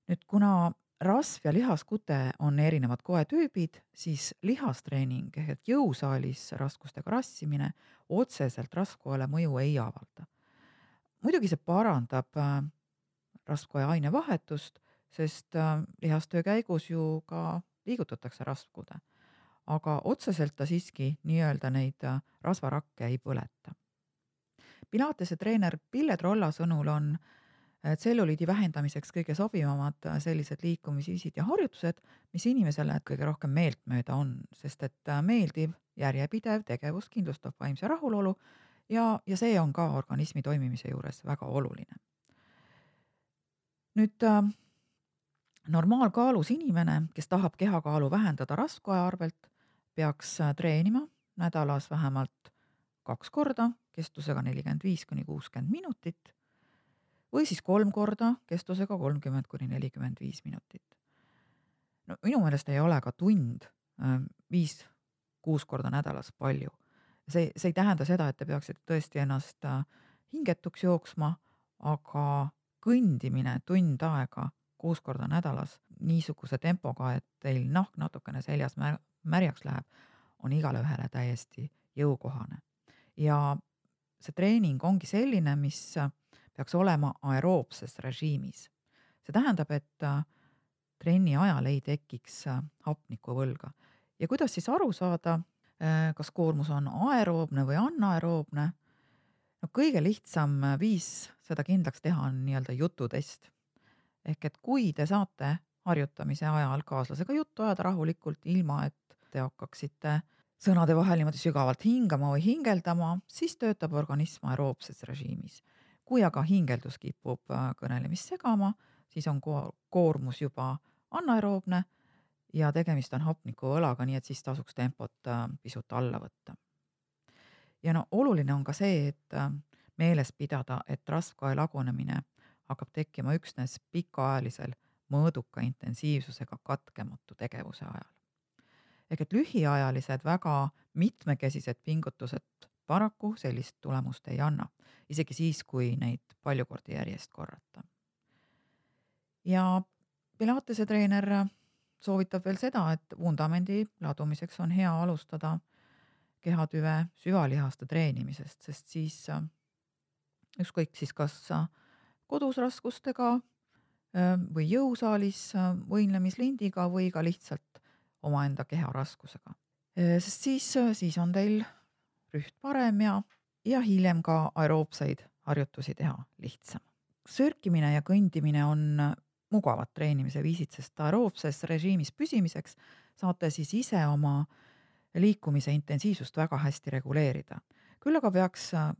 nüüd, 0.07 0.23
kuna 0.27 0.71
rasv 1.01 1.45
ja 1.45 1.53
lihaskute 1.53 2.31
on 2.39 2.59
erinevad 2.59 3.01
koetüübid, 3.03 3.81
siis 3.93 4.33
lihastreening 4.41 5.37
ehk 5.37 5.67
jõusaalis 5.67 6.51
raskustega 6.59 7.11
rassimine 7.11 7.71
otseselt 8.09 8.73
rasvkoele 8.73 9.27
mõju 9.27 9.57
ei 9.61 9.79
avalda. 9.79 10.25
muidugi 11.21 11.47
see 11.47 11.61
parandab 11.65 12.37
rasvkoe 13.47 13.83
ainevahetust, 13.83 14.79
sest 15.09 15.57
lihastöö 16.01 16.43
käigus 16.43 16.89
ju 16.89 17.23
ka 17.25 17.61
liigutatakse 17.85 18.43
rasvkude, 18.43 18.99
aga 19.71 20.01
otseselt 20.03 20.55
ta 20.55 20.65
siiski 20.65 21.13
nii-öelda 21.23 21.69
neid 21.71 22.07
rasvarakke 22.41 23.07
ei 23.07 23.17
põleta. 23.17 23.75
Pilatese 24.91 25.37
treener 25.39 25.77
Pille 25.91 26.17
Trolla 26.19 26.51
sõnul 26.51 26.89
on 26.91 27.13
tselluliidi 27.81 28.47
vähendamiseks 28.47 29.13
kõige 29.15 29.35
sobivamad 29.35 30.09
sellised 30.19 30.61
liikumisviisid 30.63 31.37
ja 31.39 31.45
harjutused, 31.47 32.01
mis 32.33 32.45
inimesele 32.45 32.99
kõige 33.07 33.25
rohkem 33.25 33.53
meeltmööda 33.55 34.15
on, 34.15 34.35
sest 34.53 34.83
et 34.83 35.13
meeldiv 35.25 35.71
järjepidev 35.97 36.65
tegevus 36.67 37.09
kindlustab 37.09 37.55
vaimse 37.59 37.87
rahulolu 37.87 38.35
ja, 38.89 39.19
ja 39.25 39.37
see 39.37 39.59
on 39.59 39.73
ka 39.73 39.91
organismi 39.97 40.41
toimimise 40.41 40.91
juures 40.91 41.23
väga 41.25 41.45
oluline. 41.45 41.95
nüüd 43.95 44.23
normaalkaalus 45.67 46.51
inimene, 46.51 47.01
kes 47.13 47.27
tahab 47.27 47.57
kehakaalu 47.57 48.11
vähendada 48.11 48.55
rasvkoe 48.55 48.99
arvelt, 48.99 49.50
peaks 49.95 50.37
treenima 50.55 51.07
nädalas 51.35 51.89
vähemalt 51.91 52.51
kaks 53.03 53.29
korda 53.29 53.71
kestusega 53.91 54.41
nelikümmend 54.41 54.83
viis 54.83 55.05
kuni 55.05 55.23
kuuskümmend 55.25 55.71
minutit 55.71 56.33
või 57.33 57.45
siis 57.45 57.61
kolm 57.61 57.91
korda 57.91 58.35
kestusega 58.47 58.97
kolmkümmend 58.97 59.47
kuni 59.47 59.67
nelikümmend 59.67 60.19
viis 60.19 60.43
minutit. 60.45 60.97
no 62.07 62.15
minu 62.23 62.43
meelest 62.43 62.69
ei 62.69 62.79
ole 62.79 63.01
ka 63.01 63.11
tund 63.11 63.67
viis-kuus 64.51 65.65
korda 65.65 65.89
nädalas 65.89 66.31
palju. 66.37 66.69
see, 67.29 67.51
see 67.55 67.69
ei 67.69 67.73
tähenda 67.73 68.05
seda, 68.05 68.27
et 68.27 68.37
te 68.37 68.45
peaksite 68.45 68.81
tõesti 68.85 69.19
ennast 69.19 69.65
hingetuks 70.33 70.83
jooksma, 70.83 71.35
aga 71.79 72.49
kõndimine 72.81 73.59
tund 73.65 74.01
aega 74.01 74.49
kuus 74.77 75.01
korda 75.01 75.27
nädalas 75.27 75.79
niisuguse 75.99 76.57
tempoga, 76.57 77.13
et 77.13 77.25
teil 77.39 77.67
nahk 77.71 77.97
natukene 77.97 78.41
seljas 78.41 78.77
märjaks 79.23 79.65
läheb, 79.65 79.85
on 80.43 80.53
igale 80.53 80.81
ühele 80.81 81.07
täiesti 81.11 81.67
jõukohane. 81.95 82.61
ja 83.17 83.57
see 84.21 84.33
treening 84.33 84.83
ongi 84.83 85.07
selline, 85.07 85.55
mis 85.55 85.97
peaks 86.55 86.75
olema 86.75 87.13
aeroobses 87.21 87.99
režiimis. 87.99 88.69
see 89.21 89.33
tähendab, 89.33 89.71
et 89.71 90.07
trenni 90.99 91.35
ajal 91.37 91.65
ei 91.65 91.81
tekiks 91.81 92.45
hapnikuvõlga 92.85 93.71
ja 94.19 94.27
kuidas 94.27 94.53
siis 94.53 94.69
aru 94.69 94.91
saada, 94.93 95.39
kas 96.15 96.31
koormus 96.31 96.69
on 96.69 96.87
aeroobne 96.87 97.65
või 97.65 97.79
anaeroobne? 97.81 98.71
no 99.61 99.69
kõige 99.73 100.03
lihtsam 100.03 100.61
viis 100.79 101.29
seda 101.41 101.63
kindlaks 101.63 102.01
teha 102.01 102.29
on 102.29 102.45
nii-öelda 102.45 102.73
jututest 102.73 103.51
ehk 104.25 104.45
et 104.45 104.57
kui 104.61 104.91
te 104.93 105.05
saate 105.09 105.55
harjutamise 105.85 106.45
ajal 106.45 106.83
kaaslasega 106.85 107.33
juttu 107.33 107.65
ajada 107.65 107.89
rahulikult, 107.89 108.39
ilma 108.45 108.85
et 108.85 108.95
te 109.31 109.39
hakkaksite 109.39 110.19
sõnade 110.61 110.95
vahel 110.95 111.21
niimoodi 111.21 111.39
sügavalt 111.41 111.85
hingama 111.85 112.31
või 112.35 112.43
hingeldama, 112.45 113.15
siis 113.27 113.57
töötab 113.57 113.93
organism 113.97 114.47
aeroobses 114.51 115.03
režiimis. 115.09 115.63
kui 116.05 116.23
aga 116.27 116.41
hingeldus 116.43 116.97
kipub 116.99 117.39
kõnelemist 117.79 118.33
segama, 118.33 118.73
siis 119.07 119.27
on 119.27 119.39
ko 119.41 119.71
koormus 119.89 120.41
juba 120.41 120.77
anaeroobne 121.11 121.83
ja 122.53 122.71
tegemist 122.71 123.13
on 123.13 123.21
hapnikuvõlaga, 123.21 124.05
nii 124.05 124.15
et 124.15 124.25
siis 124.25 124.43
tasuks 124.43 124.75
tempot 124.75 125.31
pisut 125.61 125.93
alla 125.93 126.19
võtta. 126.19 126.55
ja 127.83 127.93
no 127.93 128.05
oluline 128.11 128.53
on 128.53 128.63
ka 128.63 128.73
see, 128.73 129.07
et 129.07 129.33
meeles 129.97 130.31
pidada, 130.31 130.81
et 130.87 131.09
rasvkoe 131.09 131.55
lagunemine 131.55 132.21
hakkab 132.69 132.89
tekkima 132.93 133.33
üksnes 133.33 133.79
pikaajalisel 133.91 134.73
mõõduka 135.11 135.63
intensiivsusega 135.65 136.57
katkematu 136.63 137.35
tegevuse 137.35 137.85
ajal. 137.85 138.09
Ehk 139.11 139.21
et 139.21 139.33
lühiajalised 139.33 140.23
väga 140.23 140.69
mitmekesised 140.93 141.79
pingutused 141.83 142.67
paraku 142.87 143.33
sellist 143.37 143.75
tulemust 143.81 144.27
ei 144.27 144.39
anna, 144.41 144.65
isegi 145.09 145.33
siis, 145.33 145.63
kui 145.63 145.95
neid 145.99 146.35
palju 146.43 146.65
kordi 146.65 146.95
järjest 146.97 147.31
korrata. 147.31 147.83
ja 149.45 149.81
Pilatese 150.37 150.85
treener 150.85 151.27
soovitab 152.01 152.45
veel 152.45 152.57
seda, 152.57 152.87
et 152.95 153.13
vundamendi 153.19 153.83
ladumiseks 154.01 154.59
on 154.59 154.71
hea 154.73 154.91
alustada 155.03 155.59
kehatüve 156.41 156.95
süvalihaste 157.21 157.85
treenimisest, 157.85 158.61
sest 158.65 158.87
siis 158.89 159.19
ükskõik 160.59 160.95
siis, 160.97 161.13
kas 161.13 161.35
kodus 162.27 162.57
raskustega 162.57 163.35
või 164.55 164.65
jõusaalis 164.71 165.51
võimlemislindiga 165.89 166.87
või 166.91 167.11
ka 167.13 167.23
lihtsalt 167.23 167.80
omaenda 168.23 168.65
keha 168.65 168.91
raskusega. 168.91 169.53
sest 169.95 170.47
siis, 170.47 170.67
siis 170.93 171.17
on 171.17 171.31
teil 171.31 171.63
rüht 172.33 172.53
parem 172.61 173.01
ja, 173.01 173.21
ja 173.65 173.81
hiljem 173.81 174.21
ka 174.23 174.51
aeroobseid 174.55 175.25
harjutusi 175.49 175.95
teha 175.95 176.15
lihtsam. 176.37 176.81
sörkimine 177.27 177.93
ja 177.93 178.01
kõndimine 178.01 178.63
on 178.65 179.01
mugavad 179.51 179.91
treenimise 179.93 180.43
viisid, 180.43 180.71
sest 180.71 180.99
aeroobses 180.99 181.63
režiimis 181.69 182.11
püsimiseks 182.11 182.75
saate 183.19 183.49
siis 183.49 183.73
ise 183.73 184.01
oma 184.07 184.45
liikumise 185.19 185.71
intensiivsust 185.75 186.37
väga 186.37 186.57
hästi 186.57 186.89
reguleerida. 186.97 187.59
küll 187.99 188.17
aga 188.17 188.31
peaks 188.31 188.73
äh, 188.73 188.93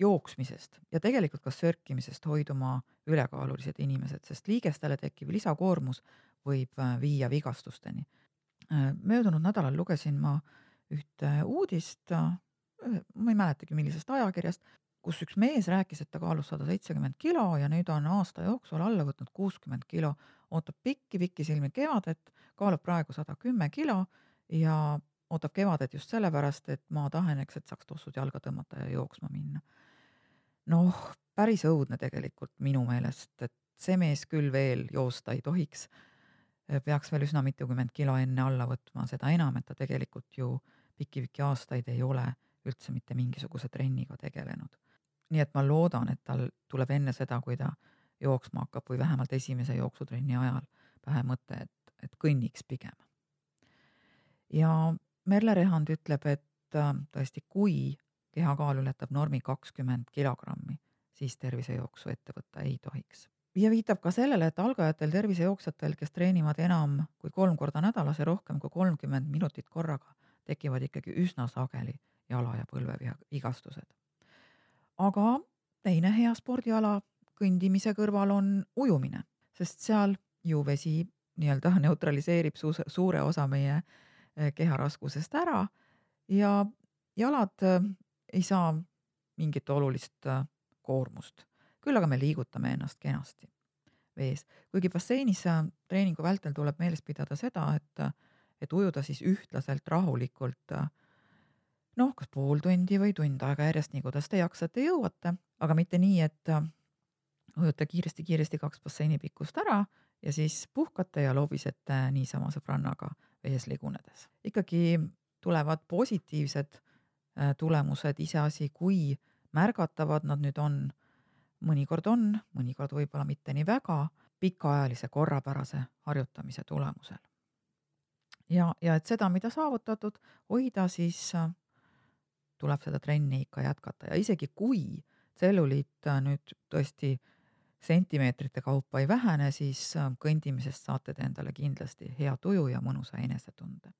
jooksmisest 0.00 0.78
ja 0.92 1.00
tegelikult 1.00 1.42
ka 1.42 1.50
sörkimisest 1.50 2.26
hoiduma 2.26 2.80
ülekaalulised 3.06 3.78
inimesed, 3.78 4.24
sest 4.24 4.48
liigestele 4.48 4.96
tekkiv 4.96 5.30
lisakoormus 5.32 6.02
võib 6.46 6.78
äh, 6.78 7.00
viia 7.00 7.30
vigastusteni. 7.30 8.04
Äh, 8.72 8.90
möödunud 9.02 9.40
nädalal 9.42 9.76
lugesin 9.76 10.18
ma 10.20 10.38
ühte 10.92 11.30
uudist, 11.44 12.10
ma 12.10 13.30
ei 13.30 13.36
mäletagi, 13.36 13.74
millisest 13.76 14.10
ajakirjast, 14.10 14.62
kus 15.02 15.22
üks 15.24 15.36
mees 15.40 15.68
rääkis, 15.68 16.02
et 16.02 16.10
ta 16.10 16.20
kaalus 16.20 16.50
sada 16.52 16.66
seitsekümmend 16.68 17.16
kilo 17.18 17.56
ja 17.56 17.68
nüüd 17.72 17.88
on 17.92 18.06
aasta 18.18 18.44
jooksul 18.44 18.82
alla 18.84 19.06
võtnud 19.08 19.30
kuuskümmend 19.32 19.86
kilo, 19.88 20.14
ootab 20.50 20.76
pikki-pikki 20.84 21.46
silmi 21.48 21.70
kevadet, 21.72 22.32
kaalub 22.58 22.82
praegu 22.82 23.16
sada 23.16 23.36
kümme 23.40 23.70
kilo 23.72 24.02
ja 24.52 24.98
ootab 25.30 25.52
kevadet 25.56 25.94
just 25.94 26.12
sellepärast, 26.12 26.68
et 26.68 26.82
maa 26.92 27.10
taheneks, 27.12 27.56
et 27.56 27.66
saaks 27.68 27.86
tossud 27.86 28.16
jalga 28.16 28.40
tõmmata 28.44 28.82
ja 28.84 28.90
jooksma 28.92 29.28
minna. 29.32 29.60
noh, 30.68 30.96
päris 31.34 31.64
õudne 31.64 31.96
tegelikult 31.96 32.52
minu 32.60 32.84
meelest, 32.84 33.32
et 33.40 33.54
see 33.80 33.96
mees 33.96 34.26
küll 34.26 34.52
veel 34.52 34.88
joosta 34.92 35.32
ei 35.32 35.40
tohiks. 35.40 35.88
Peaks 36.84 37.12
veel 37.12 37.24
üsna 37.24 37.42
mitukümmend 37.42 37.92
kilo 37.96 38.16
enne 38.20 38.42
alla 38.44 38.66
võtma, 38.68 39.06
seda 39.08 39.30
enam, 39.32 39.56
et 39.56 39.66
ta 39.66 39.74
tegelikult 39.74 40.36
ju 40.36 40.50
pikki-pikki 40.98 41.42
aastaid 41.42 41.88
ei 41.88 42.02
ole 42.02 42.26
üldse 42.68 42.92
mitte 42.92 43.14
mingisuguse 43.14 43.68
trenniga 43.68 44.16
tegelenud. 44.20 44.76
nii 45.28 45.40
et 45.44 45.50
ma 45.54 45.62
loodan, 45.64 46.08
et 46.08 46.20
tal 46.24 46.46
tuleb 46.72 46.90
enne 46.90 47.12
seda, 47.12 47.40
kui 47.44 47.56
ta 47.56 47.68
jooksma 48.20 48.64
hakkab 48.64 48.88
või 48.90 48.98
vähemalt 48.98 49.32
esimese 49.32 49.74
jooksutrenni 49.76 50.36
ajal 50.36 50.64
pähe 51.04 51.22
mõte, 51.22 51.58
et, 51.64 51.92
et 52.02 52.16
kõnniks 52.24 52.64
pigem. 52.68 52.96
ja 54.52 54.94
Merle 55.28 55.54
Rehand 55.54 55.90
ütleb, 55.92 56.24
et 56.26 56.76
äh, 56.76 56.92
tõesti, 57.12 57.44
kui 57.48 57.98
kehakaal 58.32 58.80
ületab 58.80 59.10
normi 59.10 59.40
kakskümmend 59.44 60.08
kilogrammi, 60.12 60.78
siis 61.12 61.36
tervisejooksu 61.36 62.08
ette 62.08 62.32
võtta 62.36 62.64
ei 62.64 62.78
tohiks. 62.82 63.28
Ja 63.58 63.70
viitab 63.70 64.00
ka 64.00 64.10
sellele, 64.14 64.46
et 64.50 64.58
algajatel 64.58 65.10
tervisejooksjatel, 65.10 65.96
kes 65.98 66.12
treenivad 66.14 66.58
enam 66.62 67.00
kui 67.18 67.30
kolm 67.34 67.56
korda 67.56 67.82
nädalas 67.82 68.18
ja 68.18 68.28
rohkem 68.28 68.60
kui 68.62 68.70
kolmkümmend 68.70 69.28
minutit 69.30 69.68
korraga, 69.68 70.14
tekivad 70.44 70.82
ikkagi 70.86 71.14
üsna 71.24 71.48
sageli 71.48 71.94
jala- 72.28 72.56
ja 72.56 72.64
põlvevigastused. 72.72 73.86
aga 74.98 75.38
teine 75.82 76.10
hea 76.16 76.34
spordiala 76.34 77.00
kõndimise 77.38 77.94
kõrval 77.94 78.32
on 78.34 78.64
ujumine, 78.76 79.22
sest 79.54 79.80
seal 79.80 80.16
ju 80.44 80.64
vesi 80.66 81.06
nii-öelda 81.38 81.78
neutraliseerib 81.86 82.56
suus, 82.56 82.82
suure 82.86 83.22
osa 83.22 83.46
meie 83.46 83.82
eh, 84.36 84.52
keha 84.54 84.76
raskusest 84.76 85.34
ära 85.34 85.66
ja 86.28 86.66
jalad 87.16 87.62
eh, 87.62 87.80
ei 88.32 88.42
saa 88.42 88.72
mingit 89.36 89.70
olulist 89.70 90.26
eh, 90.26 90.44
koormust. 90.82 91.47
Küll 91.84 91.96
aga 91.96 92.08
me 92.10 92.18
liigutame 92.18 92.72
ennast 92.76 92.98
kenasti 93.00 93.48
vees, 94.18 94.44
kuigi 94.72 94.90
basseinis 94.90 95.44
treeningu 95.88 96.22
vältel 96.22 96.54
tuleb 96.54 96.80
meeles 96.82 97.02
pidada 97.06 97.36
seda, 97.38 97.68
et, 97.78 98.24
et 98.60 98.72
ujuda 98.72 99.02
siis 99.06 99.22
ühtlaselt 99.22 99.86
rahulikult 99.86 100.74
noh, 101.98 102.14
kas 102.18 102.30
pool 102.30 102.58
tundi 102.62 102.98
või 102.98 103.14
tund 103.14 103.42
aega 103.46 103.68
järjest, 103.70 103.94
nii 103.94 104.02
kuidas 104.02 104.28
te 104.30 104.40
jaksate, 104.42 104.84
jõuate, 104.86 105.34
aga 105.62 105.78
mitte 105.78 105.98
nii, 106.02 106.20
et 106.26 106.52
ujuta 107.58 107.86
kiiresti-kiiresti 107.86 108.58
kaks 108.58 108.82
basseini 108.82 109.18
pikkust 109.18 109.58
ära 109.58 109.84
ja 110.22 110.32
siis 110.34 110.66
puhkate 110.74 111.22
ja 111.26 111.34
lobisete 111.34 111.98
niisama 112.14 112.50
sõbrannaga 112.54 113.10
vees 113.44 113.66
ligunedes. 113.66 114.28
ikkagi 114.44 114.98
tulevad 115.40 115.78
positiivsed 115.88 116.74
äh, 116.74 117.54
tulemused, 117.56 118.18
iseasi, 118.18 118.70
kui 118.74 119.18
märgatavad 119.52 120.26
nad 120.26 120.42
nüüd 120.42 120.58
on. 120.58 120.88
Mõnikord 121.60 122.06
on, 122.06 122.32
mõnikord 122.54 122.94
võib-olla 122.94 123.24
mitte 123.24 123.54
nii 123.54 123.66
väga, 123.66 124.08
pikaajalise 124.40 125.08
korrapärase 125.08 125.82
harjutamise 126.06 126.62
tulemusel. 126.66 127.18
ja, 128.50 128.74
ja 128.82 128.94
et 128.94 129.06
seda, 129.06 129.28
mida 129.28 129.50
saavutatud, 129.50 130.18
hoida, 130.48 130.88
siis 130.88 131.34
äh, 131.34 131.50
tuleb 132.58 132.82
seda 132.82 132.98
trenni 132.98 133.40
ikka 133.40 133.62
jätkata 133.62 134.06
ja 134.10 134.16
isegi 134.16 134.48
kui 134.54 135.04
tselluliit 135.34 136.06
äh, 136.06 136.20
nüüd 136.22 136.54
tõesti 136.70 137.18
sentimeetrite 137.80 138.60
kaupa 138.60 139.00
ei 139.00 139.08
vähene, 139.08 139.50
siis 139.50 139.96
äh, 139.96 140.10
kõndimisest 140.18 140.86
saate 140.86 141.14
te 141.14 141.26
endale 141.26 141.52
kindlasti 141.52 142.14
hea 142.18 142.36
tuju 142.36 142.68
ja 142.68 142.80
mõnusa 142.80 143.18
enesetunde. 143.22 143.92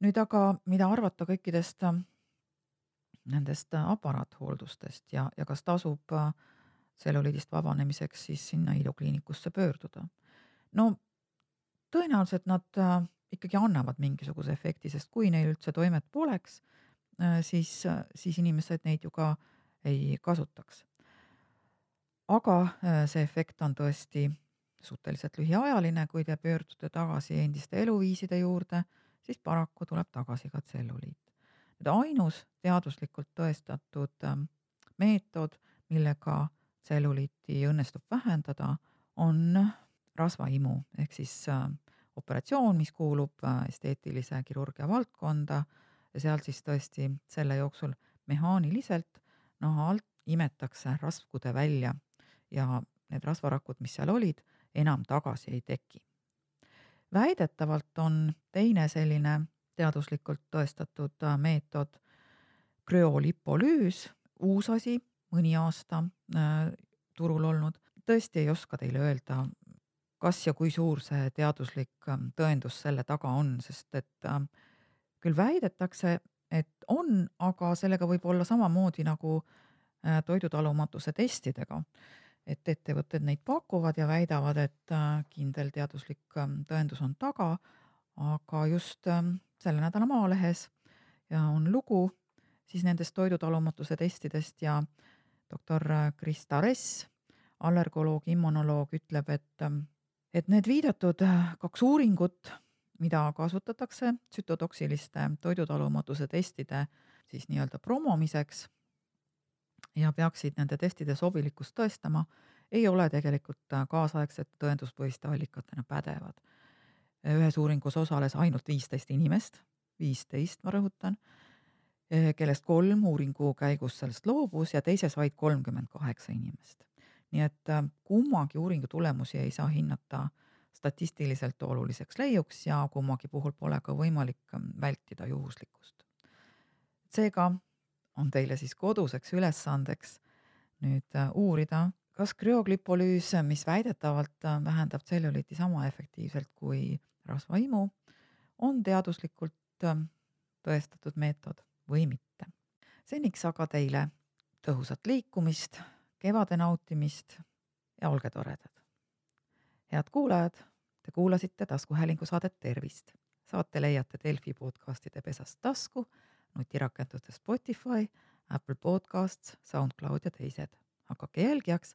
nüüd 0.00 0.18
aga, 0.18 0.54
mida 0.64 0.86
arvata 0.86 1.26
kõikidest 1.26 1.82
nendest 3.28 3.74
aparaathooldustest 3.74 5.12
ja, 5.12 5.28
ja 5.36 5.44
kas 5.44 5.62
tasub 5.62 6.14
tselluliidist 6.98 7.52
vabanemiseks 7.52 8.24
siis 8.30 8.48
sinna 8.48 8.74
ilukliinikusse 8.74 9.50
pöörduda? 9.50 10.06
no 10.72 10.92
tõenäoliselt 11.94 12.46
nad 12.46 12.80
ikkagi 13.32 13.56
annavad 13.56 13.98
mingisuguse 13.98 14.52
efekti, 14.52 14.90
sest 14.90 15.10
kui 15.10 15.30
neil 15.30 15.52
üldse 15.52 15.72
toimet 15.72 16.04
poleks, 16.12 16.60
siis, 17.42 17.72
siis 18.14 18.38
inimesed 18.38 18.84
neid 18.84 19.04
ju 19.04 19.10
ka 19.10 19.34
ei 19.84 20.18
kasutaks. 20.22 20.84
aga 22.28 22.56
see 23.06 23.22
efekt 23.22 23.62
on 23.62 23.74
tõesti 23.74 24.28
suhteliselt 24.80 25.38
lühiajaline, 25.38 26.06
kui 26.06 26.24
te 26.24 26.36
pöördute 26.36 26.90
tagasi 26.90 27.40
endiste 27.40 27.82
eluviiside 27.82 28.38
juurde, 28.38 28.82
siis 29.22 29.38
paraku 29.38 29.86
tuleb 29.86 30.08
tagasi 30.12 30.50
ka 30.50 30.60
tselluliit. 30.60 31.18
Nüüd 31.78 31.90
ainus 31.92 32.44
teaduslikult 32.62 33.28
tõestatud 33.38 34.26
meetod, 34.98 35.54
millega 35.88 36.48
tselluliiti 36.82 37.62
õnnestub 37.68 38.02
vähendada, 38.10 38.76
on 39.16 39.58
rasvaimu 40.18 40.74
ehk 40.98 41.12
siis 41.12 41.46
operatsioon, 42.18 42.76
mis 42.76 42.92
kuulub 42.92 43.44
äh, 43.44 43.64
esteetilise 43.68 44.42
kirurgia 44.46 44.88
valdkonda 44.88 45.62
ja 46.14 46.20
seal 46.20 46.42
siis 46.42 46.60
tõesti 46.66 47.10
selle 47.30 47.58
jooksul 47.60 47.94
mehaaniliselt 48.26 49.22
naha 49.60 49.88
alt 49.92 50.06
imetakse 50.26 50.96
rasvkude 51.02 51.54
välja 51.54 51.94
ja 52.50 52.82
need 53.08 53.24
rasvarakud, 53.24 53.78
mis 53.80 53.94
seal 53.96 54.10
olid, 54.12 54.42
enam 54.74 55.04
tagasi 55.08 55.54
ei 55.54 55.60
teki. 55.60 56.02
väidetavalt 57.14 57.98
on 57.98 58.32
teine 58.52 58.88
selline 58.88 59.40
teaduslikult 59.78 60.42
tõestatud 60.52 61.14
äh, 61.24 61.38
meetod 61.38 62.00
krüolipolüüs, 62.88 64.06
uus 64.44 64.70
asi, 64.72 64.98
mõni 65.34 65.54
aasta 65.60 66.02
äh, 66.34 66.72
turul 67.16 67.44
olnud. 67.44 67.78
tõesti 68.08 68.40
ei 68.40 68.50
oska 68.50 68.78
teile 68.80 69.02
öelda, 69.04 69.42
kas 70.18 70.40
ja 70.46 70.54
kui 70.56 70.70
suur 70.70 71.02
see 71.04 71.30
teaduslik 71.34 72.08
ähm, 72.08 72.30
tõendus 72.36 72.80
selle 72.82 73.04
taga 73.06 73.30
on, 73.38 73.58
sest 73.64 73.94
et 73.98 74.28
ähm, 74.30 74.48
küll 75.22 75.36
väidetakse, 75.36 76.18
et 76.50 76.88
on, 76.88 77.26
aga 77.38 77.74
sellega 77.76 78.06
võib 78.08 78.24
olla 78.26 78.46
samamoodi 78.48 79.04
nagu 79.06 79.40
äh, 79.40 80.22
toidutalumatuse 80.24 81.12
testidega. 81.12 81.82
et 82.48 82.68
ettevõtted 82.68 83.20
neid 83.20 83.42
pakuvad 83.44 83.98
ja 84.00 84.06
väidavad, 84.08 84.56
et 84.56 84.92
äh, 84.92 85.24
kindel 85.28 85.68
teaduslik 85.70 86.38
tõendus 86.68 87.02
on 87.04 87.12
taga, 87.20 87.58
aga 88.16 88.66
just 88.66 89.06
selle 89.58 89.80
nädala 89.80 90.06
Maalehes 90.06 90.68
ja 91.30 91.42
on 91.42 91.72
lugu 91.72 92.10
siis 92.66 92.84
nendest 92.84 93.14
toidutalumatuse 93.14 93.96
testidest 93.96 94.62
ja 94.62 94.82
doktor 95.50 95.84
Krista 96.16 96.60
Ress, 96.60 97.06
allergoloog, 97.60 98.22
immunoloog, 98.26 98.94
ütleb, 98.94 99.28
et 99.28 99.68
et 100.34 100.48
need 100.48 100.66
viidatud 100.68 101.22
kaks 101.58 101.82
uuringut, 101.82 102.50
mida 103.00 103.32
kasutatakse 103.36 104.12
tsütotoksiliste 104.30 105.30
toidutalumatuse 105.40 106.26
testide 106.26 106.86
siis 107.30 107.48
nii-öelda 107.48 107.78
promomiseks 107.78 108.68
ja 109.96 110.12
peaksid 110.12 110.58
nende 110.58 110.76
testide 110.76 111.14
sobilikkust 111.14 111.74
tõestama, 111.78 112.24
ei 112.72 112.88
ole 112.88 113.08
tegelikult 113.10 113.76
kaasaegsete 113.88 114.50
tõenduspõhiste 114.64 115.28
allikatena 115.28 115.84
pädevad. 115.88 116.36
Ühes 117.24 117.58
uuringus 117.58 117.96
osales 117.96 118.36
ainult 118.36 118.68
viisteist 118.68 119.10
inimest, 119.10 119.62
viisteist, 119.98 120.62
ma 120.62 120.70
rõhutan, 120.70 121.16
kellest 122.36 122.64
kolm 122.64 123.02
uuringu 123.04 123.54
käigus 123.54 123.98
sellest 123.98 124.26
loobus 124.26 124.74
ja 124.74 124.82
teises 124.82 125.16
vaid 125.16 125.34
kolmkümmend 125.36 125.90
kaheksa 125.92 126.32
inimest 126.32 126.88
nii 127.30 127.42
et 127.44 127.70
äh, 127.70 127.84
kummagi 128.04 128.58
uuringu 128.58 128.86
tulemusi 128.88 129.38
ei 129.38 129.50
saa 129.50 129.66
hinnata 129.66 130.28
statistiliselt 130.72 131.62
oluliseks 131.62 132.18
leiuks 132.18 132.66
ja 132.66 132.88
kummagi 132.92 133.28
puhul 133.28 133.52
pole 133.52 133.80
ka 133.82 133.92
võimalik 133.92 134.54
ähm, 134.54 134.70
vältida 134.80 135.26
juhuslikkust. 135.26 136.04
seega 137.10 137.52
on 138.16 138.30
teile 138.30 138.56
siis 138.56 138.74
koduseks 138.74 139.32
ülesandeks 139.32 140.20
nüüd 140.80 141.16
äh, 141.16 141.30
uurida, 141.34 141.90
kas 142.18 142.34
krüoglüpolüüs, 142.34 143.30
mis 143.46 143.62
väidetavalt 143.66 144.44
äh, 144.44 144.64
vähendab 144.64 145.04
tselluliti 145.06 145.54
sama 145.54 145.86
efektiivselt 145.86 146.50
kui 146.54 146.98
rasvaimu, 147.30 147.84
on 148.58 148.82
teaduslikult 148.82 149.54
tõestatud 150.66 151.14
meetod 151.14 151.62
või 151.88 152.08
mitte. 152.10 152.48
seniks 153.06 153.44
aga 153.46 153.66
teile 153.66 154.08
tõhusat 154.66 155.06
liikumist, 155.06 155.78
kevade 156.18 156.56
nautimist 156.56 157.38
ja 158.02 158.10
olge 158.10 158.30
toredad. 158.30 158.82
head 159.92 160.10
kuulajad, 160.10 160.58
te 161.02 161.12
kuulasite 161.12 161.66
taskuhäälingu 161.66 162.26
saadet 162.26 162.60
Tervist. 162.60 163.12
saate 163.44 163.80
leiate 163.80 164.18
Delfi 164.24 164.54
podcastide 164.54 165.22
pesast 165.22 165.58
tasku, 165.62 166.08
nutirakenduste 166.54 167.32
Spotify, 167.32 168.10
Apple 168.48 168.74
Podcasts, 168.74 169.56
SoundCloud 169.62 170.20
ja 170.24 170.30
teised. 170.30 170.76
hakake 171.04 171.42
jälgijaks 171.42 171.94